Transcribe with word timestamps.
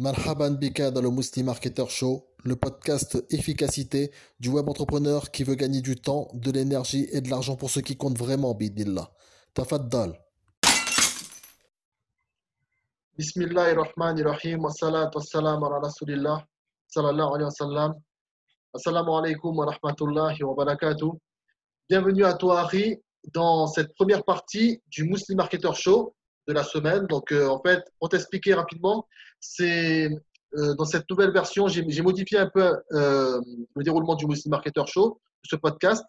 Marhaban 0.00 0.52
Bika 0.52 0.92
dans 0.92 1.02
le 1.02 1.10
Muslim 1.10 1.46
Marketer 1.46 1.88
Show, 1.88 2.24
le 2.44 2.54
podcast 2.54 3.18
efficacité 3.30 4.12
du 4.38 4.48
web 4.48 4.68
entrepreneur 4.68 5.32
qui 5.32 5.42
veut 5.42 5.56
gagner 5.56 5.80
du 5.80 5.96
temps, 5.96 6.28
de 6.34 6.52
l'énergie 6.52 7.08
et 7.10 7.20
de 7.20 7.28
l'argent 7.28 7.56
pour 7.56 7.68
ceux 7.68 7.80
qui 7.80 7.96
comptent 7.96 8.16
vraiment, 8.16 8.54
bidillah. 8.54 9.10
Tafaddal. 9.54 10.16
Bismillahirrahmanirrahim. 13.16 14.62
Wassalatu 14.62 15.18
wassalamu 15.18 15.66
ala 15.66 15.80
rasulillah. 15.80 16.46
Sallallahu 16.86 17.34
alayhi 17.34 17.46
wa 17.46 17.50
sallam. 17.50 17.94
Assalamu 18.72 19.16
alaikum 19.16 19.58
wa 19.58 19.66
rahmatullahi 19.66 20.44
wa 20.44 20.54
barakatuh. 20.54 21.10
Bienvenue 21.88 22.24
à 22.24 22.34
toi, 22.34 22.60
Harry, 22.60 23.02
dans 23.34 23.66
cette 23.66 23.92
première 23.96 24.22
partie 24.22 24.80
du 24.86 25.02
Muslim 25.02 25.38
Marketer 25.38 25.74
Show 25.74 26.14
de 26.48 26.54
la 26.54 26.64
semaine. 26.64 27.06
Donc, 27.06 27.30
euh, 27.30 27.46
en 27.46 27.60
fait, 27.62 27.84
pour 28.00 28.08
t'expliquer 28.08 28.54
rapidement, 28.54 29.06
c'est 29.38 30.10
euh, 30.56 30.74
dans 30.74 30.86
cette 30.86 31.08
nouvelle 31.10 31.30
version, 31.30 31.68
j'ai 31.68 32.02
modifié 32.02 32.38
un 32.38 32.48
peu 32.48 32.74
euh, 32.92 33.40
le 33.76 33.84
déroulement 33.84 34.14
du 34.14 34.26
Muslim 34.26 34.50
Marketer 34.50 34.82
Show, 34.86 35.20
ce 35.44 35.56
podcast. 35.56 36.04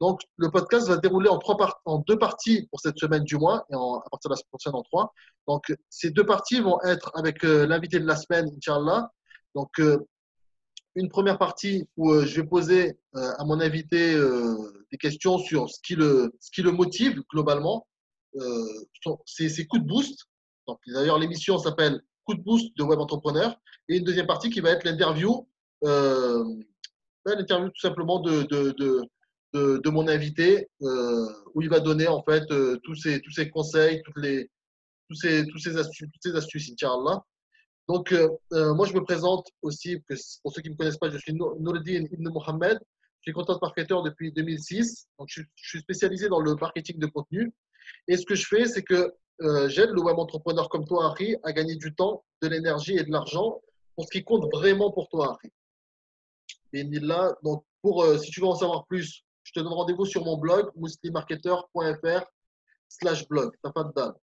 Donc, 0.00 0.20
le 0.36 0.50
podcast 0.50 0.88
va 0.88 0.96
se 0.96 1.00
dérouler 1.00 1.28
en, 1.28 1.38
trois 1.38 1.56
en 1.84 2.00
deux 2.00 2.18
parties 2.18 2.66
pour 2.70 2.80
cette 2.80 2.98
semaine 2.98 3.22
du 3.22 3.36
mois 3.36 3.64
et 3.70 3.76
en, 3.76 4.00
à 4.00 4.10
partir 4.10 4.28
de 4.28 4.34
la 4.34 4.36
semaine 4.36 4.48
prochaine 4.50 4.74
en 4.74 4.82
trois. 4.82 5.12
Donc, 5.46 5.72
ces 5.88 6.10
deux 6.10 6.26
parties 6.26 6.60
vont 6.60 6.80
être 6.82 7.12
avec 7.14 7.44
l'invité 7.44 8.00
de 8.00 8.06
la 8.06 8.16
semaine, 8.16 8.50
Inch'Allah. 8.56 9.08
Donc, 9.54 9.70
une 10.96 11.08
première 11.08 11.38
partie 11.38 11.88
où 11.96 12.12
je 12.20 12.40
vais 12.40 12.46
poser 12.46 12.98
à 13.14 13.44
mon 13.44 13.60
invité 13.60 14.20
des 14.90 14.98
questions 14.98 15.38
sur 15.38 15.70
ce 15.70 15.78
qui 15.80 15.94
le, 15.94 16.32
ce 16.40 16.50
qui 16.50 16.62
le 16.62 16.72
motive 16.72 17.22
globalement, 17.32 17.86
euh, 18.36 19.18
ses, 19.26 19.66
coups 19.66 19.82
de 19.82 19.88
boost. 19.88 20.24
D'ailleurs, 20.86 21.18
l'émission 21.18 21.58
s'appelle 21.58 22.00
Coup 22.24 22.34
de 22.34 22.42
boost 22.42 22.76
de 22.76 22.82
web 22.82 22.98
entrepreneur. 22.98 23.54
Et 23.88 23.98
une 23.98 24.04
deuxième 24.04 24.26
partie 24.26 24.50
qui 24.50 24.60
va 24.60 24.70
être 24.70 24.84
l'interview, 24.84 25.46
euh, 25.84 26.42
ben, 27.24 27.38
l'interview 27.38 27.68
tout 27.68 27.80
simplement 27.80 28.20
de, 28.20 28.42
de, 28.44 28.74
de, 29.52 29.78
de, 29.78 29.90
mon 29.90 30.08
invité, 30.08 30.68
euh, 30.82 31.26
où 31.54 31.60
il 31.60 31.68
va 31.68 31.80
donner 31.80 32.08
en 32.08 32.22
fait 32.22 32.46
tous, 32.82 32.94
ses, 32.94 33.20
tous 33.20 33.30
ses 33.30 33.50
conseils, 33.50 34.02
toutes 34.04 34.18
les, 34.18 34.50
tous 35.08 35.16
ces, 35.16 35.46
tous 35.46 35.58
ces 35.58 35.76
astuces, 35.76 36.08
toutes 36.10 36.22
ces 36.22 36.34
astuces, 36.34 36.72
Inch'Allah. 36.72 37.22
Donc, 37.88 38.14
moi, 38.50 38.86
je 38.86 38.94
me 38.94 39.04
présente 39.04 39.46
aussi, 39.60 39.98
pour 40.42 40.52
ceux 40.52 40.62
qui 40.62 40.70
ne 40.70 40.74
me 40.74 40.78
connaissent 40.78 40.96
pas, 40.96 41.10
je 41.10 41.18
suis 41.18 41.34
Noureddin 41.34 42.06
Ibn 42.10 42.28
Mohamed. 42.30 42.78
Je 43.24 43.30
suis 43.30 43.34
content 43.34 43.58
marketeur 43.62 44.02
depuis 44.02 44.32
2006. 44.32 45.06
Donc, 45.18 45.28
je, 45.30 45.40
suis 45.56 45.80
spécialisé 45.80 46.28
dans 46.28 46.40
le 46.40 46.54
marketing 46.56 46.98
de 46.98 47.06
contenu. 47.06 47.54
Et 48.08 48.16
ce 48.16 48.26
que 48.26 48.34
je 48.34 48.46
fais, 48.46 48.66
c'est 48.66 48.82
que 48.82 49.12
euh, 49.42 49.68
j'aide 49.68 49.90
le 49.90 50.00
web 50.00 50.18
entrepreneur 50.18 50.68
comme 50.68 50.84
toi, 50.84 51.06
Harry, 51.06 51.36
à 51.42 51.52
gagner 51.52 51.76
du 51.76 51.94
temps, 51.94 52.24
de 52.42 52.48
l'énergie 52.48 52.96
et 52.96 53.02
de 53.02 53.10
l'argent 53.10 53.60
pour 53.96 54.04
ce 54.06 54.10
qui 54.10 54.24
compte 54.24 54.48
vraiment 54.52 54.92
pour 54.92 55.08
toi, 55.08 55.32
Harry. 55.32 55.50
Et 56.72 56.84
là, 57.00 57.34
donc, 57.42 57.64
pour, 57.82 58.02
euh, 58.02 58.18
si 58.18 58.30
tu 58.30 58.40
veux 58.40 58.46
en 58.46 58.56
savoir 58.56 58.86
plus, 58.86 59.22
je 59.44 59.52
te 59.52 59.60
donne 59.60 59.72
rendez-vous 59.72 60.06
sur 60.06 60.24
mon 60.24 60.36
blog, 60.36 60.70
muslimarketer.fr 60.76 62.24
slash 62.88 63.28
blog. 63.28 63.54
T'as 63.62 63.72
pas 63.72 63.84
de 63.84 63.92
dalle. 63.94 64.14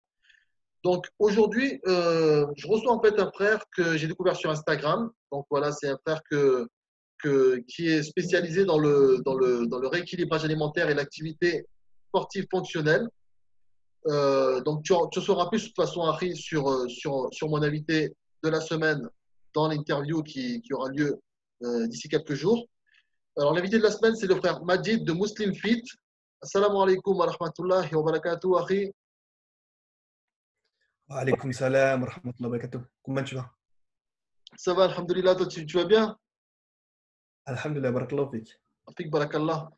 Donc, 0.83 1.07
aujourd'hui, 1.19 1.79
euh, 1.87 2.47
je 2.55 2.67
reçois 2.67 2.91
en 2.91 3.01
fait 3.01 3.19
un 3.19 3.31
frère 3.31 3.63
que 3.75 3.97
j'ai 3.97 4.07
découvert 4.07 4.35
sur 4.35 4.49
Instagram. 4.49 5.11
Donc, 5.31 5.45
voilà, 5.49 5.71
c'est 5.71 5.89
un 5.89 5.97
frère 6.05 6.21
que, 6.29 6.67
qui 7.67 7.87
est 7.87 8.01
spécialisé 8.01 8.65
dans 8.65 8.79
le, 8.79 9.21
dans 9.23 9.35
le, 9.35 9.67
dans 9.67 9.77
le 9.77 9.87
rééquilibrage 9.87 10.43
alimentaire 10.43 10.89
et 10.89 10.95
l'activité 10.95 11.67
sportive 12.07 12.47
fonctionnelle. 12.49 13.07
Euh, 14.07 14.61
donc, 14.61 14.83
tu, 14.83 14.93
tu, 15.11 15.21
sauras 15.21 15.47
plus 15.47 15.61
de 15.61 15.67
toute 15.67 15.75
façon, 15.75 16.01
Harry, 16.03 16.35
sur, 16.35 16.67
euh, 16.69 16.87
sur, 16.87 17.29
sur 17.31 17.49
mon 17.49 17.61
invité 17.61 18.15
de 18.43 18.49
la 18.49 18.59
semaine 18.59 19.07
dans 19.53 19.67
l'interview 19.67 20.23
qui, 20.23 20.61
qui, 20.61 20.73
aura 20.73 20.89
lieu 20.89 21.19
euh, 21.63 21.87
d'ici 21.87 22.09
quelques 22.09 22.33
jours. 22.33 22.65
Alors, 23.37 23.53
l'invité 23.53 23.77
de 23.77 23.83
la 23.83 23.91
semaine, 23.91 24.15
c'est 24.15 24.27
le 24.27 24.35
frère 24.35 24.63
Majid 24.63 25.03
de 25.03 25.13
Muslim 25.13 25.53
Fit. 25.53 25.83
Assalamu 26.41 26.81
alaikum 26.81 27.17
wa 27.17 27.27
rahmatullahi 27.27 27.93
wa 27.93 28.03
barakatuh, 28.03 28.57
Harry. 28.59 28.91
Wa 31.07 31.19
alaikum 31.19 31.53
salam 31.53 32.01
wa 32.01 32.09
rahmatullahi 32.09 32.51
wa 32.51 32.57
barakatuh. 32.57 32.81
Comment 33.03 33.23
tu 33.23 33.35
vas? 33.35 33.51
Ça 34.57 34.73
va, 34.73 34.85
alhamdulillah. 34.85 35.35
Toi, 35.35 35.47
tu, 35.47 35.65
tu 35.65 35.77
vas 35.77 35.85
bien? 35.85 36.17
Alhamdulillah, 37.45 37.91
barakallahu 37.91 38.31
fik. 38.31 38.59
Fik 38.97 39.09
barakallah. 39.11 39.69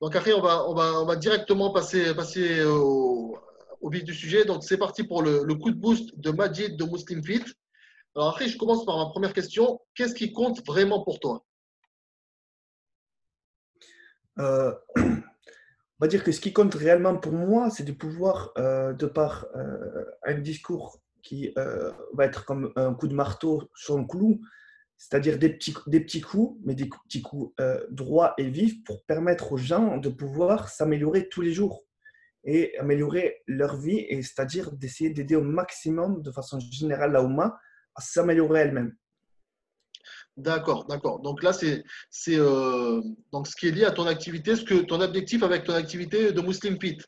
Donc 0.00 0.16
après, 0.16 0.32
on 0.32 0.40
va, 0.40 1.16
directement 1.16 1.72
passer, 1.72 2.64
au, 2.64 3.38
vif 3.90 4.04
du 4.04 4.14
sujet. 4.14 4.44
Donc 4.44 4.64
c'est 4.64 4.78
parti 4.78 5.04
pour 5.04 5.22
le, 5.22 5.54
coup 5.54 5.70
de 5.70 5.78
boost 5.78 6.18
de 6.18 6.30
Majid 6.30 6.76
de 6.76 6.84
Muslim 6.84 7.22
Fit. 7.22 7.44
Alors 8.16 8.30
après, 8.30 8.48
je 8.48 8.56
commence 8.56 8.84
par 8.84 8.96
ma 8.96 9.06
première 9.10 9.32
question. 9.32 9.80
Qu'est-ce 9.94 10.14
qui 10.14 10.32
compte 10.32 10.64
vraiment 10.66 11.04
pour 11.04 11.20
toi? 11.20 11.44
Euh, 14.38 14.72
On 14.96 16.06
va 16.06 16.08
dire 16.08 16.24
que 16.24 16.32
ce 16.32 16.40
qui 16.40 16.54
compte 16.54 16.74
réellement 16.74 17.18
pour 17.18 17.32
moi, 17.32 17.68
c'est 17.68 17.84
de 17.84 17.92
pouvoir, 17.92 18.52
euh, 18.56 18.94
de 18.94 19.04
par 19.04 19.44
euh, 19.54 20.06
un 20.22 20.38
discours 20.38 20.98
qui 21.22 21.52
va 22.14 22.24
être 22.24 22.46
comme 22.46 22.72
un 22.76 22.94
coup 22.94 23.06
de 23.06 23.14
marteau 23.14 23.70
sur 23.74 23.98
un 23.98 24.06
clou, 24.06 24.40
c'est-à-dire 25.00 25.38
des 25.38 25.48
petits, 25.48 25.74
des 25.86 26.00
petits 26.00 26.20
coups, 26.20 26.60
mais 26.62 26.74
des 26.74 26.86
petits 26.86 27.22
coups 27.22 27.54
euh, 27.58 27.82
droits 27.90 28.34
et 28.36 28.50
vifs 28.50 28.84
pour 28.84 29.02
permettre 29.06 29.52
aux 29.52 29.56
gens 29.56 29.96
de 29.96 30.10
pouvoir 30.10 30.68
s'améliorer 30.68 31.30
tous 31.30 31.40
les 31.40 31.54
jours 31.54 31.86
et 32.44 32.78
améliorer 32.78 33.42
leur 33.46 33.76
vie, 33.78 34.04
et 34.10 34.22
c'est-à-dire 34.22 34.70
d'essayer 34.72 35.08
d'aider 35.08 35.36
au 35.36 35.42
maximum, 35.42 36.20
de 36.20 36.30
façon 36.30 36.60
générale, 36.60 37.12
la 37.12 37.22
Ouma 37.22 37.58
à 37.94 38.02
s'améliorer 38.02 38.60
elle-même. 38.60 38.94
D'accord, 40.36 40.86
d'accord. 40.86 41.20
Donc 41.20 41.42
là, 41.42 41.54
c'est 41.54 41.82
euh, 42.28 43.00
donc 43.32 43.46
ce 43.46 43.56
qui 43.56 43.68
est 43.68 43.72
lié 43.72 43.84
à 43.84 43.92
ton 43.92 44.06
activité, 44.06 44.54
ce 44.54 44.64
que 44.64 44.82
ton 44.82 45.00
objectif 45.00 45.42
avec 45.42 45.64
ton 45.64 45.74
activité 45.74 46.32
de 46.32 46.40
Muslim 46.42 46.78
Fit. 46.78 46.98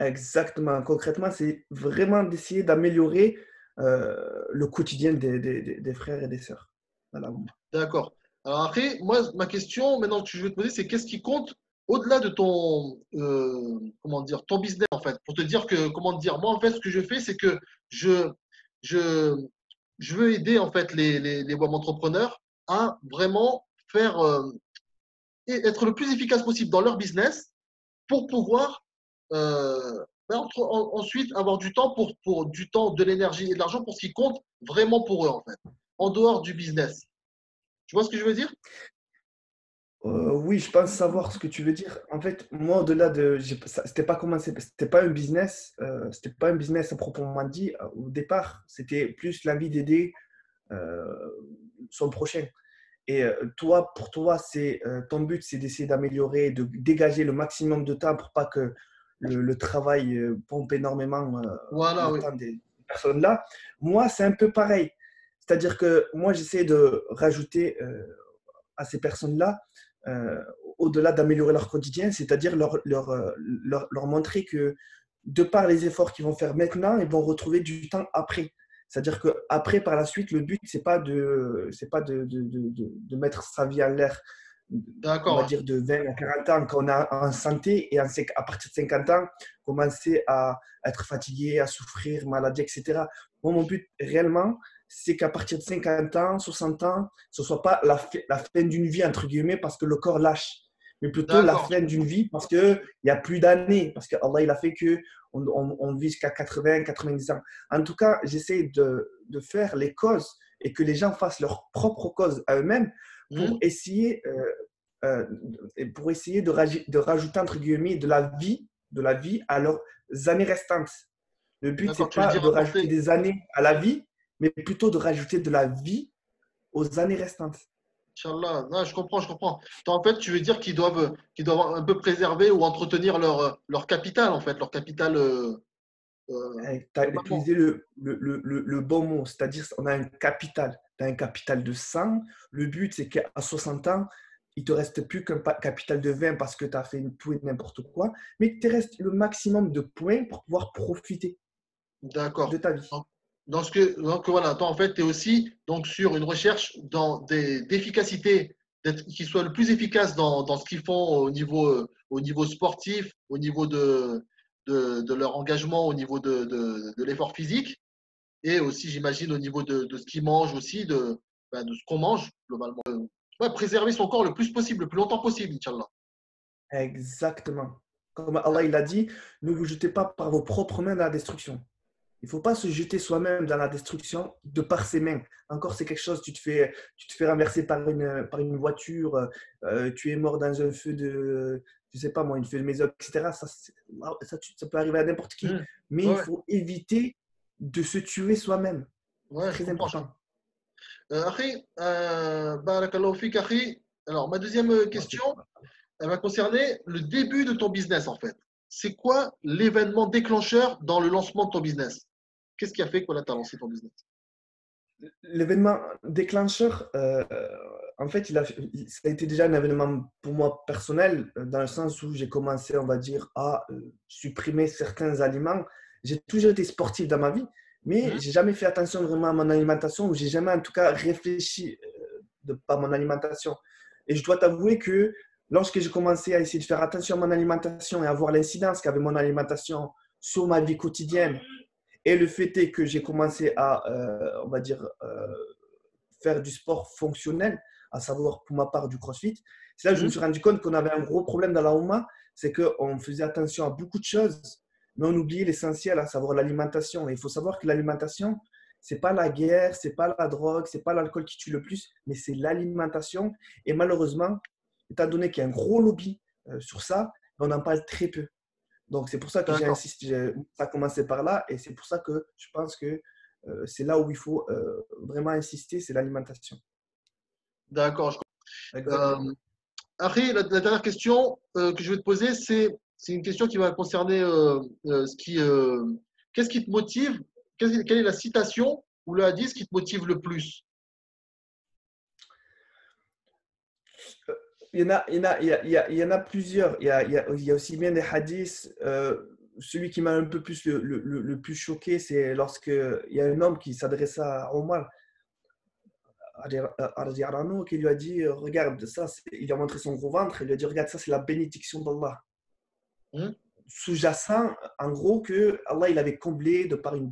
Exactement. 0.00 0.82
Concrètement, 0.82 1.30
c'est 1.30 1.64
vraiment 1.70 2.24
d'essayer 2.24 2.64
d'améliorer 2.64 3.38
euh, 3.78 4.44
le 4.50 4.66
quotidien 4.66 5.14
des, 5.14 5.94
frères 5.94 6.22
et 6.22 6.28
des 6.28 6.38
sœurs. 6.38 6.70
D'accord. 7.72 8.12
Alors 8.44 8.62
après, 8.62 8.98
moi, 9.00 9.22
ma 9.34 9.46
question 9.46 10.00
maintenant 10.00 10.22
que 10.22 10.30
je 10.30 10.42
vais 10.42 10.50
te 10.50 10.54
poser, 10.54 10.70
c'est 10.70 10.86
qu'est-ce 10.86 11.06
qui 11.06 11.22
compte 11.22 11.54
au-delà 11.88 12.20
de 12.20 12.28
ton, 12.28 13.00
euh, 13.14 13.80
comment 14.02 14.22
dire, 14.22 14.44
ton 14.46 14.58
business 14.58 14.88
en 14.90 15.00
fait, 15.00 15.16
pour 15.24 15.34
te 15.34 15.42
dire 15.42 15.66
que, 15.66 15.88
comment 15.88 16.14
dire, 16.18 16.38
moi 16.38 16.50
en 16.50 16.60
fait, 16.60 16.70
ce 16.72 16.80
que 16.80 16.90
je 16.90 17.00
fais, 17.00 17.20
c'est 17.20 17.36
que 17.36 17.58
je, 17.88 18.30
je, 18.82 19.36
je 19.98 20.14
veux 20.14 20.32
aider 20.32 20.58
en 20.58 20.70
fait 20.70 20.92
les, 20.94 21.18
les, 21.18 21.42
les 21.42 21.54
entrepreneurs 21.54 22.40
à 22.66 22.98
vraiment 23.10 23.66
faire 23.88 24.18
euh, 24.18 24.50
et 25.46 25.66
être 25.66 25.84
le 25.84 25.94
plus 25.94 26.12
efficace 26.12 26.42
possible 26.42 26.70
dans 26.70 26.80
leur 26.80 26.96
business 26.96 27.52
pour 28.08 28.26
pouvoir 28.26 28.84
ensuite 30.30 31.34
avoir 31.36 31.58
du 31.58 31.72
temps 31.72 31.94
pour, 31.94 32.46
du 32.46 32.70
temps, 32.70 32.90
de 32.90 33.04
l'énergie 33.04 33.50
et 33.50 33.54
de 33.54 33.58
l'argent 33.58 33.82
pour 33.84 33.94
ce 33.94 34.06
qui 34.06 34.12
compte 34.12 34.40
vraiment 34.66 35.02
pour 35.04 35.26
eux 35.26 35.28
en 35.28 35.42
fait, 35.42 35.58
en 35.98 36.10
dehors 36.10 36.42
du 36.42 36.54
business. 36.54 37.06
Tu 37.86 37.96
vois 37.96 38.04
ce 38.04 38.10
que 38.10 38.16
je 38.16 38.24
veux 38.24 38.34
dire? 38.34 38.52
Euh, 40.04 40.32
Oui, 40.32 40.58
je 40.58 40.70
pense 40.70 40.90
savoir 40.90 41.30
ce 41.32 41.38
que 41.38 41.46
tu 41.46 41.62
veux 41.62 41.72
dire. 41.72 41.98
En 42.10 42.20
fait, 42.20 42.48
moi, 42.50 42.80
au-delà 42.80 43.10
de, 43.10 43.38
c'était 43.84 44.02
pas 44.02 44.16
commencé, 44.16 44.52
c'était 44.58 44.88
pas 44.88 45.02
un 45.02 45.10
business, 45.10 45.74
euh, 45.80 46.10
c'était 46.10 46.34
pas 46.34 46.48
un 46.48 46.56
business 46.56 46.92
à 46.92 46.96
proprement 46.96 47.44
dit. 47.44 47.72
Au 47.94 48.08
départ, 48.08 48.64
c'était 48.66 49.08
plus 49.08 49.44
l'envie 49.44 49.70
d'aider 49.70 50.12
euh, 50.72 51.30
son 51.90 52.10
prochain. 52.10 52.46
Et 53.06 53.22
euh, 53.24 53.34
toi, 53.56 53.92
pour 53.94 54.10
toi, 54.10 54.38
c'est 54.38 54.80
euh, 54.86 55.02
ton 55.10 55.20
but, 55.20 55.42
c'est 55.42 55.58
d'essayer 55.58 55.86
d'améliorer, 55.86 56.50
de 56.50 56.68
dégager 56.72 57.24
le 57.24 57.32
maximum 57.32 57.84
de 57.84 57.94
temps 57.94 58.16
pour 58.16 58.30
pas 58.32 58.46
que 58.46 58.74
le, 59.22 59.40
le 59.40 59.56
travail 59.56 60.16
euh, 60.16 60.38
pompe 60.48 60.72
énormément 60.72 61.38
euh, 61.38 61.56
voilà, 61.70 62.08
le 62.08 62.14
oui. 62.14 62.20
temps 62.20 62.32
des 62.32 62.60
personnes 62.86 63.20
là. 63.20 63.44
Moi, 63.80 64.08
c'est 64.08 64.24
un 64.24 64.32
peu 64.32 64.52
pareil. 64.52 64.90
C'est-à-dire 65.40 65.78
que 65.78 66.06
moi, 66.14 66.32
j'essaie 66.32 66.64
de 66.64 67.04
rajouter 67.10 67.76
euh, 67.82 68.06
à 68.76 68.84
ces 68.84 69.00
personnes-là, 69.00 69.60
euh, 70.08 70.40
au-delà 70.78 71.12
d'améliorer 71.12 71.52
leur 71.52 71.68
quotidien, 71.68 72.10
c'est-à-dire 72.12 72.56
leur, 72.56 72.78
leur, 72.84 73.10
leur, 73.64 73.88
leur, 73.90 74.06
montrer 74.06 74.44
que 74.44 74.74
de 75.24 75.42
par 75.42 75.66
les 75.66 75.84
efforts 75.86 76.12
qu'ils 76.12 76.24
vont 76.24 76.34
faire 76.34 76.56
maintenant, 76.56 76.98
ils 76.98 77.08
vont 77.08 77.22
retrouver 77.22 77.60
du 77.60 77.88
temps 77.88 78.06
après. 78.12 78.52
C'est-à-dire 78.88 79.20
qu'après, 79.20 79.80
par 79.80 79.96
la 79.96 80.04
suite, 80.04 80.32
le 80.32 80.40
but, 80.40 80.60
ce 80.64 80.76
n'est 80.76 80.82
pas, 80.82 80.98
de, 80.98 81.70
pas 81.90 82.00
de, 82.00 82.24
de, 82.24 82.42
de, 82.42 82.70
de 82.70 83.16
mettre 83.16 83.42
sa 83.42 83.66
vie 83.66 83.82
en 83.82 83.88
l'air 83.88 84.20
on 85.04 85.36
va 85.36 85.44
dire 85.44 85.62
de 85.62 85.76
20 85.76 86.08
à 86.08 86.14
40 86.14 86.48
ans 86.48 86.66
quand 86.66 86.84
on 86.84 86.88
est 86.88 87.06
en 87.10 87.32
santé 87.32 87.94
et 87.94 87.98
à 87.98 88.06
partir 88.42 88.70
de 88.70 88.74
50 88.74 89.10
ans, 89.10 89.26
commencer 89.64 90.22
à 90.26 90.58
être 90.84 91.04
fatigué, 91.04 91.60
à 91.60 91.66
souffrir, 91.66 92.26
maladie, 92.26 92.62
etc. 92.62 93.04
Moi, 93.42 93.52
mon 93.52 93.62
but 93.64 93.88
réellement, 94.00 94.58
c'est 94.88 95.16
qu'à 95.16 95.28
partir 95.28 95.58
de 95.58 95.62
50 95.62 96.16
ans, 96.16 96.38
60 96.38 96.82
ans, 96.82 97.08
ce 97.30 97.42
ne 97.42 97.46
soit 97.46 97.62
pas 97.62 97.80
la, 97.82 98.00
la 98.28 98.38
fin 98.38 98.62
d'une 98.62 98.86
vie, 98.86 99.04
entre 99.04 99.26
guillemets, 99.26 99.56
parce 99.56 99.76
que 99.76 99.86
le 99.86 99.96
corps 99.96 100.18
lâche. 100.18 100.58
mais 101.00 101.10
plutôt 101.10 101.42
la 101.42 101.56
fin 101.56 101.80
d'une 101.80 102.04
vie 102.04 102.28
parce 102.28 102.46
qu'il 102.46 102.80
n'y 103.04 103.10
a 103.10 103.16
plus 103.16 103.40
d'années, 103.40 103.92
parce 103.92 104.06
que 104.06 104.16
Allah 104.22 104.42
il 104.42 104.50
a 104.50 104.56
fait 104.56 104.74
que 104.74 104.98
on, 105.32 105.46
on, 105.80 105.94
vit 105.96 106.10
jusqu'à 106.10 106.30
80, 106.30 106.84
90 106.84 107.30
ans. 107.30 107.40
En 107.70 107.82
tout 107.82 107.96
cas, 107.96 108.20
j'essaie 108.22 108.64
de, 108.74 109.10
de, 109.30 109.40
faire 109.40 109.76
les 109.76 109.94
causes 109.94 110.28
et 110.60 110.74
que 110.74 110.82
les 110.82 110.94
gens 110.94 111.10
fassent 111.12 111.40
leurs 111.40 111.70
propres 111.72 112.10
causes 112.10 112.44
à 112.46 112.56
eux-mêmes 112.56 112.92
pour 113.34 113.50
mhm. 113.50 113.58
essayer, 113.60 114.22
euh, 114.26 114.52
euh, 115.04 115.26
pour 115.94 116.10
essayer 116.10 116.42
de, 116.42 116.52
de, 116.90 116.98
rajouter 116.98 117.40
entre 117.40 117.58
guillemets 117.58 117.96
de 117.96 118.06
la 118.06 118.32
vie, 118.40 118.68
de 118.90 119.00
la 119.00 119.14
vie 119.14 119.42
à 119.48 119.58
leurs 119.58 119.80
années 120.26 120.44
restantes. 120.44 120.90
Le 121.60 121.72
but 121.72 121.90
c'est 121.94 122.12
pas 122.14 122.32
de 122.32 122.46
rajouter 122.46 122.86
des 122.86 123.08
années 123.08 123.42
à 123.54 123.62
la 123.62 123.74
vie, 123.74 124.04
mais 124.40 124.50
plutôt 124.50 124.90
de 124.90 124.98
rajouter 124.98 125.38
de 125.38 125.50
la 125.50 125.66
vie 125.66 126.10
aux 126.72 126.98
années 126.98 127.16
restantes. 127.16 127.56
Inch'Allah, 128.16 128.84
je 128.84 128.92
comprends, 128.92 129.20
je 129.20 129.28
comprends. 129.28 129.60
En 129.86 130.02
fait, 130.02 130.18
tu 130.18 130.32
veux 130.32 130.40
dire 130.40 130.60
qu'ils 130.60 130.74
doivent, 130.74 131.14
qu'ils 131.34 131.46
doivent 131.46 131.74
un 131.74 131.82
peu 131.82 131.96
préserver 131.96 132.50
ou 132.50 132.62
entretenir 132.62 133.18
leur, 133.18 133.62
leur 133.68 133.86
capital, 133.86 134.32
en 134.32 134.40
fait, 134.40 134.58
leur 134.58 134.70
capital. 134.70 135.16
Euh 135.16 135.64
tu 136.94 137.00
as 137.00 137.08
utilisé 137.08 137.54
le, 137.54 137.86
le, 138.00 138.16
le, 138.20 138.60
le, 138.66 138.80
bon 138.80 139.04
mot, 139.04 139.26
c'est-à-dire 139.26 139.64
on 139.78 139.86
a 139.86 139.94
un 139.94 140.04
capital. 140.04 140.78
Tu 140.98 141.04
as 141.04 141.08
un 141.08 141.14
capital 141.14 141.62
de 141.62 141.72
100. 141.72 142.22
Le 142.50 142.66
but, 142.66 142.94
c'est 142.94 143.08
qu'à 143.08 143.30
60 143.38 143.86
ans, 143.88 144.06
il 144.56 144.64
te 144.64 144.72
reste 144.72 145.06
plus 145.08 145.24
qu'un 145.24 145.38
capital 145.38 146.00
de 146.00 146.10
20 146.10 146.36
parce 146.36 146.56
que 146.56 146.64
tu 146.64 146.76
as 146.76 146.84
fait 146.84 147.02
tout 147.18 147.32
et 147.32 147.40
n'importe 147.42 147.82
quoi, 147.92 148.12
mais 148.38 148.48
il 148.48 148.60
te 148.60 148.68
reste 148.68 148.98
le 148.98 149.10
maximum 149.10 149.72
de 149.72 149.80
points 149.80 150.24
pour 150.24 150.44
pouvoir 150.44 150.72
profiter 150.72 151.38
de 152.02 152.56
ta 152.58 152.72
vie. 152.72 152.88
Donc, 153.48 153.64
ce 153.64 153.70
que, 153.72 154.00
donc 154.00 154.28
voilà, 154.28 154.54
toi, 154.54 154.68
en 154.68 154.76
fait, 154.76 154.94
tu 154.94 155.00
es 155.00 155.04
aussi 155.04 155.52
donc, 155.66 155.86
sur 155.86 156.16
une 156.16 156.24
recherche 156.24 156.78
d'efficacité, 157.28 158.54
qu'ils 159.08 159.26
soient 159.26 159.42
le 159.42 159.52
plus 159.52 159.70
efficaces 159.70 160.14
dans, 160.14 160.42
dans 160.42 160.56
ce 160.56 160.64
qu'ils 160.64 160.84
font 160.84 161.16
au 161.16 161.30
niveau, 161.30 161.88
au 162.10 162.20
niveau 162.20 162.44
sportif, 162.44 163.12
au 163.28 163.38
niveau 163.38 163.66
de, 163.66 164.24
de, 164.66 165.14
leur 165.14 165.36
engagement, 165.36 165.86
au 165.86 165.94
niveau 165.94 166.18
de, 166.18 166.44
de, 166.44 167.04
l'effort 167.04 167.34
physique, 167.34 167.80
et 168.44 168.60
aussi, 168.60 168.90
j'imagine, 168.90 169.32
au 169.32 169.38
niveau 169.38 169.62
de, 169.62 169.96
ce 169.96 170.04
qu'ils 170.04 170.22
mangent 170.22 170.54
aussi, 170.54 170.86
de, 170.86 171.20
ben, 171.52 171.64
de 171.64 171.74
ce 171.74 171.80
qu'on 171.86 171.98
mange 171.98 172.30
globalement. 172.48 172.82
Ouais, 173.40 173.52
préserver 173.52 173.92
son 173.92 174.08
corps 174.08 174.24
le 174.24 174.34
plus 174.34 174.52
possible, 174.52 174.84
le 174.84 174.88
plus 174.88 174.98
longtemps 174.98 175.20
possible, 175.20 175.54
Inch'Allah. 175.54 175.86
Exactement. 176.70 177.78
Comme 178.14 178.36
Allah 178.36 178.62
il 178.62 178.74
a 178.74 178.82
dit, 178.82 179.08
ne 179.42 179.52
vous 179.52 179.64
jetez 179.64 179.88
pas 179.88 180.04
par 180.04 180.30
vos 180.30 180.42
propres 180.42 180.82
mains 180.82 180.94
dans 180.94 181.04
la 181.04 181.10
destruction. 181.10 181.64
Il 182.22 182.26
ne 182.26 182.30
faut 182.30 182.40
pas 182.40 182.54
se 182.54 182.68
jeter 182.68 183.00
soi-même 183.00 183.46
dans 183.46 183.56
la 183.56 183.68
destruction 183.68 184.34
de 184.44 184.62
par 184.62 184.86
ses 184.86 185.00
mains. 185.00 185.20
Encore, 185.48 185.74
c'est 185.74 185.84
quelque 185.84 186.00
chose, 186.00 186.22
tu 186.22 186.32
te 186.32 186.38
fais, 186.38 186.72
tu 186.96 187.08
te 187.08 187.14
fais 187.14 187.28
renverser 187.28 187.66
par 187.66 187.88
une, 187.88 188.28
par 188.30 188.38
une 188.38 188.56
voiture, 188.56 189.28
euh, 189.64 189.90
tu 189.90 190.12
es 190.12 190.16
mort 190.16 190.38
dans 190.38 190.62
un 190.62 190.70
feu 190.70 190.92
de, 190.92 191.64
je 191.92 191.98
sais 191.98 192.12
pas 192.12 192.22
moi, 192.22 192.38
une 192.38 192.44
feu 192.44 192.58
de 192.58 192.64
maison, 192.64 192.86
etc. 192.86 193.30
Ça, 193.32 193.46
ça, 193.46 194.38
ça 194.56 194.66
peut 194.68 194.78
arriver 194.78 195.00
à 195.00 195.04
n'importe 195.04 195.34
qui. 195.34 195.48
Mmh. 195.48 195.66
Mais 195.90 196.04
il 196.04 196.16
faut 196.16 196.44
éviter 196.46 197.16
de 197.58 197.82
se 197.82 197.98
tuer 197.98 198.36
soi-même. 198.36 198.86
Ouais, 199.30 199.50
très 199.50 199.68
important. 199.68 200.08
Euh, 201.12 201.30
euh 201.80 202.58
Alors, 204.06 204.28
ma 204.28 204.38
deuxième 204.38 204.88
question, 204.90 205.24
elle 206.00 206.08
va 206.08 206.18
concerner 206.18 206.80
le 206.86 207.00
début 207.00 207.44
de 207.44 207.52
ton 207.52 207.68
business 207.68 208.08
en 208.08 208.16
fait. 208.16 208.36
C'est 208.68 208.94
quoi 208.94 209.34
l'événement 209.42 210.06
déclencheur 210.06 210.78
dans 210.82 211.00
le 211.00 211.08
lancement 211.08 211.46
de 211.46 211.50
ton 211.50 211.60
business? 211.60 212.06
Qu'est-ce 212.56 212.72
qui 212.72 212.82
a 212.82 212.88
fait 212.88 213.04
que 213.04 213.12
tu 213.12 213.32
as 213.32 213.34
lancé 213.34 213.58
ton 213.58 213.68
business? 213.68 213.92
L'événement 215.22 215.78
déclencheur, 216.04 216.88
euh, 216.94 217.24
en 217.98 218.08
fait, 218.08 218.30
il 218.30 218.38
a, 218.38 218.44
ça 218.44 218.54
a 219.04 219.08
été 219.08 219.26
déjà 219.26 219.46
un 219.46 219.52
événement 219.52 220.04
pour 220.22 220.32
moi 220.32 220.64
personnel, 220.66 221.32
euh, 221.36 221.44
dans 221.44 221.60
le 221.60 221.66
sens 221.66 222.02
où 222.02 222.14
j'ai 222.14 222.28
commencé, 222.28 222.76
on 222.76 222.86
va 222.86 222.98
dire, 222.98 223.28
à 223.34 223.64
euh, 223.70 223.92
supprimer 224.06 224.68
certains 224.68 225.20
aliments. 225.20 225.64
J'ai 226.04 226.18
toujours 226.20 226.52
été 226.52 226.62
sportif 226.64 227.08
dans 227.08 227.18
ma 227.18 227.30
vie, 227.30 227.46
mais 227.84 228.10
je 228.10 228.14
mhm. 228.14 228.20
j'ai 228.20 228.30
jamais 228.30 228.54
fait 228.54 228.66
attention 228.66 229.02
vraiment 229.02 229.28
à 229.28 229.32
mon 229.32 229.50
alimentation, 229.50 230.08
ou 230.08 230.14
j'ai 230.14 230.28
jamais 230.28 230.52
en 230.52 230.60
tout 230.60 230.72
cas 230.72 230.92
réfléchi 230.92 231.78
de 232.44 232.54
par 232.66 232.80
mon 232.80 232.92
alimentation. 232.92 233.56
Et 234.06 234.14
je 234.14 234.22
dois 234.22 234.36
t'avouer 234.36 234.78
que 234.78 235.14
lorsque 235.50 235.78
j'ai 235.78 235.90
commencé 235.90 236.34
à 236.34 236.40
essayer 236.40 236.58
de 236.58 236.64
faire 236.64 236.82
attention 236.82 237.16
à 237.16 237.26
mon 237.26 237.30
alimentation 237.30 238.02
et 238.02 238.06
à 238.06 238.12
voir 238.12 238.32
l'incidence 238.32 238.80
qu'avait 238.80 239.00
mon 239.00 239.14
alimentation 239.14 239.90
sur 240.18 240.46
ma 240.46 240.60
vie 240.60 240.76
quotidienne, 240.76 241.40
et 242.04 242.16
le 242.16 242.26
fait 242.26 242.56
est 242.56 242.70
que 242.70 242.84
j'ai 242.84 243.02
commencé 243.02 243.52
à, 243.56 243.88
euh, 243.90 244.42
on 244.44 244.48
va 244.48 244.60
dire, 244.60 244.86
euh, 245.02 245.26
faire 246.22 246.42
du 246.42 246.50
sport 246.50 246.92
fonctionnel, 246.96 247.62
à 247.90 248.00
savoir 248.00 248.44
pour 248.44 248.56
ma 248.56 248.66
part 248.66 248.88
du 248.88 248.98
crossfit. 248.98 249.42
C'est 249.76 249.88
là 249.88 249.94
que 249.94 249.98
je 249.98 250.04
me 250.04 250.08
mhm. 250.08 250.12
suis 250.12 250.20
rendu 250.20 250.40
compte 250.40 250.60
qu'on 250.60 250.74
avait 250.74 250.90
un 250.90 251.00
gros 251.00 251.22
problème 251.24 251.52
dans 251.52 251.62
la 251.62 251.74
Ouma, 251.74 252.06
c'est 252.34 252.52
qu'on 252.52 252.98
faisait 252.98 253.22
attention 253.22 253.66
à 253.66 253.70
beaucoup 253.70 253.98
de 253.98 254.04
choses, 254.04 254.62
mais 254.96 255.06
on 255.06 255.14
oubliait 255.14 255.44
l'essentiel, 255.44 255.98
à 255.98 256.06
savoir 256.06 256.34
l'alimentation. 256.34 257.08
Et 257.08 257.12
il 257.12 257.18
faut 257.18 257.28
savoir 257.28 257.58
que 257.58 257.66
l'alimentation, 257.66 258.38
c'est 258.80 258.98
pas 258.98 259.12
la 259.12 259.28
guerre, 259.28 259.76
c'est 259.76 259.94
pas 259.94 260.14
la 260.18 260.28
drogue, 260.28 260.66
c'est 260.66 260.82
pas 260.82 260.94
l'alcool 260.94 261.24
qui 261.24 261.36
tue 261.36 261.50
le 261.50 261.62
plus, 261.62 261.90
mais 262.06 262.14
c'est 262.14 262.34
l'alimentation. 262.34 263.32
Et 263.64 263.72
malheureusement, 263.72 264.38
étant 264.90 265.06
donné 265.06 265.30
qu'il 265.30 265.42
y 265.42 265.46
a 265.46 265.48
un 265.48 265.52
gros 265.52 265.80
lobby 265.80 266.20
euh, 266.48 266.60
sur 266.60 266.82
ça, 266.82 267.12
on 267.38 267.50
en 267.50 267.60
parle 267.60 267.84
très 267.86 268.08
peu. 268.08 268.26
Donc, 268.92 269.08
c'est 269.08 269.18
pour 269.18 269.30
ça 269.30 269.42
que 269.42 269.56
j'ai 269.56 269.64
insisté, 269.64 270.34
ça 270.52 270.64
a 270.64 270.66
commencé 270.66 271.06
par 271.06 271.22
là, 271.22 271.46
et 271.48 271.56
c'est 271.56 271.72
pour 271.72 271.86
ça 271.86 271.98
que 271.98 272.26
je 272.36 272.48
pense 272.52 272.76
que 272.76 273.00
euh, 273.48 273.64
c'est 273.64 273.84
là 273.84 273.98
où 273.98 274.10
il 274.10 274.16
faut 274.16 274.44
euh, 274.50 274.86
vraiment 275.00 275.30
insister, 275.30 275.80
c'est 275.80 275.94
l'alimentation. 275.94 276.58
D'accord. 277.70 278.22
Euh, 278.74 279.34
après, 279.98 280.34
la, 280.34 280.42
dernière 280.42 280.82
question 280.82 281.38
que 281.54 281.82
je 281.82 281.90
vais 281.90 281.96
te 281.96 282.02
poser, 282.02 282.34
c'est 282.34 282.68
une 283.08 283.22
question 283.22 283.48
qui 283.48 283.56
va 283.56 283.70
concerner 283.70 284.20
ce 284.20 285.16
qui, 285.16 285.38
qu'est-ce 286.34 286.50
qui 286.50 286.62
te 286.66 286.70
motive, 286.70 287.18
quelle 287.56 287.90
est 287.90 288.02
la 288.02 288.12
citation 288.12 288.84
ou 289.06 289.14
le 289.14 289.24
hadith 289.24 289.54
qui 289.54 289.64
te 289.64 289.72
motive 289.72 290.06
le 290.06 290.20
plus? 290.20 290.66
Il 294.72 294.80
y 294.80 294.84
en 294.84 294.90
a, 294.90 295.04
il 295.08 295.16
y 295.16 295.18
en 295.18 295.24
a, 295.24 295.40
il 295.40 295.98
y, 295.98 296.04
en 296.04 296.10
a 296.10 296.18
plusieurs. 296.18 296.76
Il 296.80 296.86
y 296.86 296.90
a, 296.90 297.02
il 297.04 297.12
y 297.42 297.50
a, 297.50 297.54
aussi 297.54 297.76
bien 297.76 297.92
des 297.92 298.00
hadiths. 298.00 298.74
Euh, 298.82 299.16
celui 299.58 299.90
qui 299.90 300.00
m'a 300.00 300.12
un 300.12 300.24
peu 300.24 300.42
plus 300.42 300.64
le, 300.64 300.78
le, 300.78 301.20
le 301.20 301.40
plus 301.40 301.54
choqué, 301.54 301.98
c'est 301.98 302.34
lorsque 302.34 302.68
il 302.68 303.14
y 303.14 303.20
a 303.20 303.26
un 303.26 303.40
homme 303.42 303.58
qui 303.58 303.74
s'adresse 303.74 304.18
à 304.18 304.54
Omar 304.54 304.88
qui 307.64 307.76
lui 307.78 307.88
a 307.88 307.94
dit 307.94 308.26
Regarde, 308.26 308.84
ça, 308.86 309.06
il 309.32 309.46
lui 309.46 309.52
a 309.52 309.56
montré 309.56 309.78
son 309.78 309.94
gros 309.94 310.10
ventre. 310.10 310.42
Il 310.42 310.46
lui 310.46 310.54
a 310.54 310.56
dit 310.56 310.66
Regarde, 310.66 310.88
ça, 310.88 310.98
c'est 310.98 311.10
la 311.10 311.18
bénédiction 311.18 311.80
d'Allah. 311.80 312.20
Hein? 313.14 313.34
Sous-jacent, 313.68 314.54
en 314.78 314.90
gros, 314.90 315.20
que 315.20 315.60
Allah 315.66 315.88
il 315.88 315.98
avait 315.98 316.18
comblé 316.18 316.66
de 316.66 316.76
par, 316.76 316.94
une, 316.94 317.10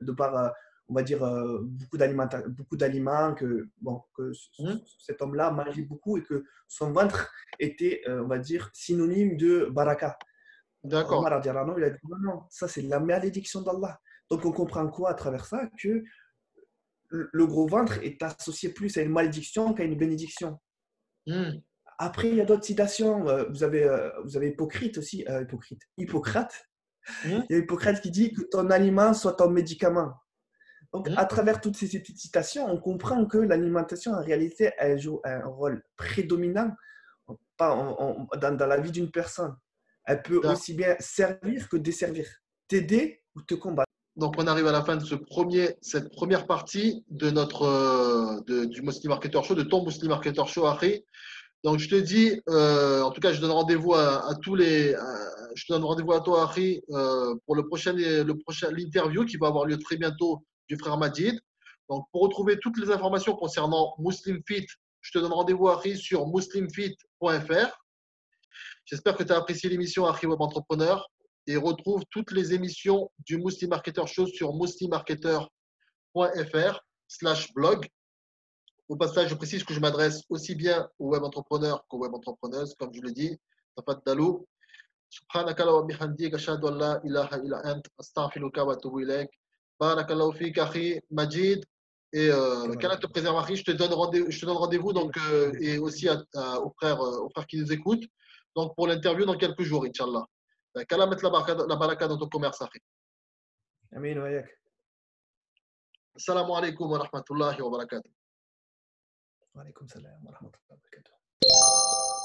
de 0.00 0.12
par 0.12 0.36
euh, 0.36 0.48
on 0.88 0.94
va 0.94 1.02
dire, 1.02 1.22
euh, 1.22 1.60
beaucoup 1.62 1.96
d'aliments, 2.76 3.34
que, 3.34 3.68
bon, 3.80 4.02
que 4.14 4.32
mmh. 4.58 4.78
cet 4.98 5.22
homme-là 5.22 5.50
mangeait 5.50 5.82
beaucoup 5.82 6.18
et 6.18 6.22
que 6.22 6.44
son 6.68 6.92
ventre 6.92 7.32
était, 7.58 8.02
euh, 8.08 8.22
on 8.22 8.28
va 8.28 8.38
dire, 8.38 8.70
synonyme 8.74 9.36
de 9.36 9.68
baraka. 9.70 10.18
D'accord. 10.84 11.24
il 11.78 11.84
a 11.84 11.90
dit 11.90 11.98
non, 12.08 12.18
non, 12.18 12.42
ça 12.50 12.66
c'est 12.66 12.82
la 12.82 12.98
malédiction 12.98 13.62
d'Allah. 13.62 14.00
Donc 14.28 14.44
on 14.44 14.52
comprend 14.52 14.88
quoi 14.88 15.10
à 15.10 15.14
travers 15.14 15.44
ça? 15.44 15.68
Que 15.80 16.02
le 17.10 17.46
gros 17.46 17.68
ventre 17.68 18.02
est 18.02 18.20
associé 18.22 18.70
plus 18.70 18.96
à 18.96 19.02
une 19.02 19.12
malédiction 19.12 19.74
qu'à 19.74 19.84
une 19.84 19.96
bénédiction. 19.96 20.58
Mmh. 21.26 21.60
Après, 21.98 22.30
il 22.30 22.36
y 22.36 22.40
a 22.40 22.44
d'autres 22.44 22.64
citations. 22.64 23.28
Euh, 23.28 23.44
vous 23.50 23.62
avez, 23.62 24.10
vous 24.24 24.36
avez 24.36 24.48
Hypocrite 24.48 24.98
aussi, 24.98 25.24
Hypocrite, 25.28 25.82
Hippocrate. 25.96 26.68
Mmh. 27.24 27.28
Il 27.48 27.52
y 27.52 27.54
a 27.54 27.58
Hippocrate 27.58 28.00
qui 28.00 28.10
dit 28.10 28.32
que 28.32 28.42
ton 28.42 28.68
aliment 28.70 29.14
soit 29.14 29.34
ton 29.34 29.50
médicament. 29.50 30.12
Donc, 30.92 31.08
à 31.16 31.24
travers 31.24 31.60
toutes 31.60 31.76
ces 31.76 31.86
petites 31.86 32.18
citations, 32.18 32.70
on 32.70 32.78
comprend 32.78 33.24
que 33.24 33.38
l'alimentation, 33.38 34.12
en 34.12 34.22
réalité, 34.22 34.72
elle 34.76 34.98
joue 34.98 35.20
un 35.24 35.46
rôle 35.46 35.82
prédominant 35.96 36.70
dans, 37.58 38.28
dans, 38.36 38.66
la 38.66 38.78
vie 38.78 38.90
d'une 38.90 39.10
personne. 39.10 39.56
Elle 40.04 40.22
peut 40.22 40.40
aussi 40.44 40.74
bien 40.74 40.96
servir 40.98 41.68
que 41.68 41.78
desservir, 41.78 42.26
t'aider 42.68 43.22
ou 43.34 43.42
te 43.42 43.54
combattre. 43.54 43.88
Donc, 44.16 44.34
on 44.36 44.46
arrive 44.46 44.66
à 44.66 44.72
la 44.72 44.84
fin 44.84 44.96
de 44.96 45.04
ce 45.04 45.14
premier, 45.14 45.76
cette 45.80 46.12
première 46.12 46.46
partie 46.46 47.02
de 47.08 47.30
notre, 47.30 47.62
euh, 47.62 48.66
du 48.66 48.82
Muslim 48.82 49.08
Marketer 49.08 49.42
Show, 49.42 49.54
de 49.54 49.62
ton 49.62 49.84
Muslim 49.86 50.10
Marketer 50.10 50.44
Show, 50.46 50.66
Harry. 50.66 51.06
Donc, 51.64 51.78
je 51.78 51.88
te 51.88 51.94
dis, 51.94 52.38
euh, 52.50 53.00
en 53.00 53.10
tout 53.12 53.22
cas, 53.22 53.32
je 53.32 53.40
donne 53.40 53.52
rendez-vous 53.52 53.94
à, 53.94 54.34
tous 54.42 54.56
les. 54.56 54.94
je 55.54 55.64
te 55.64 55.72
donne 55.72 55.84
rendez-vous 55.84 56.12
à 56.12 56.20
toi, 56.20 56.42
Harry, 56.42 56.82
euh, 56.90 57.34
pour 57.46 57.56
le 57.56 57.66
prochain, 57.66 57.94
le 57.94 58.32
prochain, 58.34 58.70
l'interview 58.70 59.24
qui 59.24 59.38
va 59.38 59.46
avoir 59.46 59.64
lieu 59.64 59.78
très 59.78 59.96
bientôt 59.96 60.42
du 60.67 60.77
frère 60.77 60.97
Majid. 60.97 61.39
Donc, 61.89 62.05
pour 62.11 62.21
retrouver 62.21 62.59
toutes 62.59 62.77
les 62.77 62.91
informations 62.91 63.35
concernant 63.35 63.95
Muslim 63.99 64.41
Fit, 64.45 64.67
je 65.01 65.11
te 65.11 65.19
donne 65.19 65.33
rendez-vous, 65.33 65.69
Harry, 65.69 65.97
sur 65.97 66.27
muslimfit.fr. 66.27 67.79
J'espère 68.85 69.15
que 69.15 69.23
tu 69.23 69.31
as 69.31 69.37
apprécié 69.37 69.69
l'émission 69.69 70.05
Harry 70.05 70.27
Web 70.27 70.41
Entrepreneur 70.41 71.07
et 71.45 71.55
retrouve 71.55 72.03
toutes 72.11 72.31
les 72.31 72.53
émissions 72.53 73.09
du 73.25 73.37
Muslim 73.37 73.69
Marketer 73.69 74.05
Show 74.05 74.27
sur 74.27 74.53
muslimmarketer.fr 74.53 76.79
slash 77.07 77.53
blog. 77.53 77.87
Au 78.89 78.95
passage, 78.95 79.29
je 79.29 79.35
précise 79.35 79.63
que 79.63 79.73
je 79.73 79.79
m'adresse 79.79 80.23
aussi 80.29 80.55
bien 80.55 80.89
aux 80.99 81.09
web 81.09 81.23
entrepreneurs 81.23 81.85
qu'aux 81.87 81.99
web 81.99 82.13
entrepreneuses, 82.13 82.75
comme 82.75 82.93
je 82.93 83.01
l'ai 83.01 83.13
dit. 83.13 83.37
Tafaddalu. 83.75 84.45
سبحانك 85.09 85.61
اللهم 85.61 85.83
وبحمدك 85.83 86.33
أشهد 86.33 86.65
أن 86.65 86.77
لا 86.77 87.03
إله 87.05 87.35
إلا 87.35 87.71
أنت 87.71 87.87
أستغفرك 87.99 88.57
وأتوب 88.57 88.97
إليك 88.97 89.29
بارك 89.81 90.11
الله 90.11 90.31
فيك 90.31 90.59
أخي 90.59 91.01
مجيد 91.11 91.65
et 92.13 92.29
euh, 92.31 92.73
qu'Allah 92.75 92.97
te 92.97 93.07
préserve, 93.07 93.35
Marie. 93.35 93.55
Je 93.57 93.63
te 93.63 93.71
donne 93.71 93.93
rendez-vous, 93.93 94.31
je 94.31 94.39
te 94.39 94.45
donne 94.45 94.57
rendez-vous 94.57 94.93
donc 94.93 95.17
euh, 95.17 95.51
et 95.59 95.77
aussi 95.77 96.07
à, 96.07 96.23
à, 96.35 96.59
aux 96.59 96.71
frères, 96.71 97.01
euh, 97.01 97.19
aux 97.23 97.29
frères 97.29 97.45
qui 97.45 97.57
nous 97.57 97.71
écoutent. 97.71 98.05
Donc 98.55 98.75
pour 98.75 98.87
l'interview 98.87 99.25
dans 99.25 99.37
quelques 99.37 99.63
jours, 99.63 99.85
Inch'Allah. 99.85 100.25
Qu'Allah 100.87 101.07
mette 101.07 101.21
la 101.21 101.29
baraka, 101.29 101.53
la 101.67 101.75
baraka 101.75 102.07
dans 102.07 102.17
ton 102.17 102.29
commerce, 102.29 102.61
Akhi. 102.61 102.79
Amin 103.95 104.17
wa 104.19 104.31
yak. 104.31 104.47
Assalamu 106.15 106.53
alaikum 106.55 106.89
wa 106.89 106.99
rahmatullahi 106.99 107.61
wa 107.61 107.69
barakatuh. 107.69 108.09
Wa 109.53 109.61
alaikum 109.63 109.87
salam 109.87 110.23
wa 110.23 110.31
rahmatullahi 110.31 110.69
wa 110.69 110.77
barakatuh. 110.77 112.20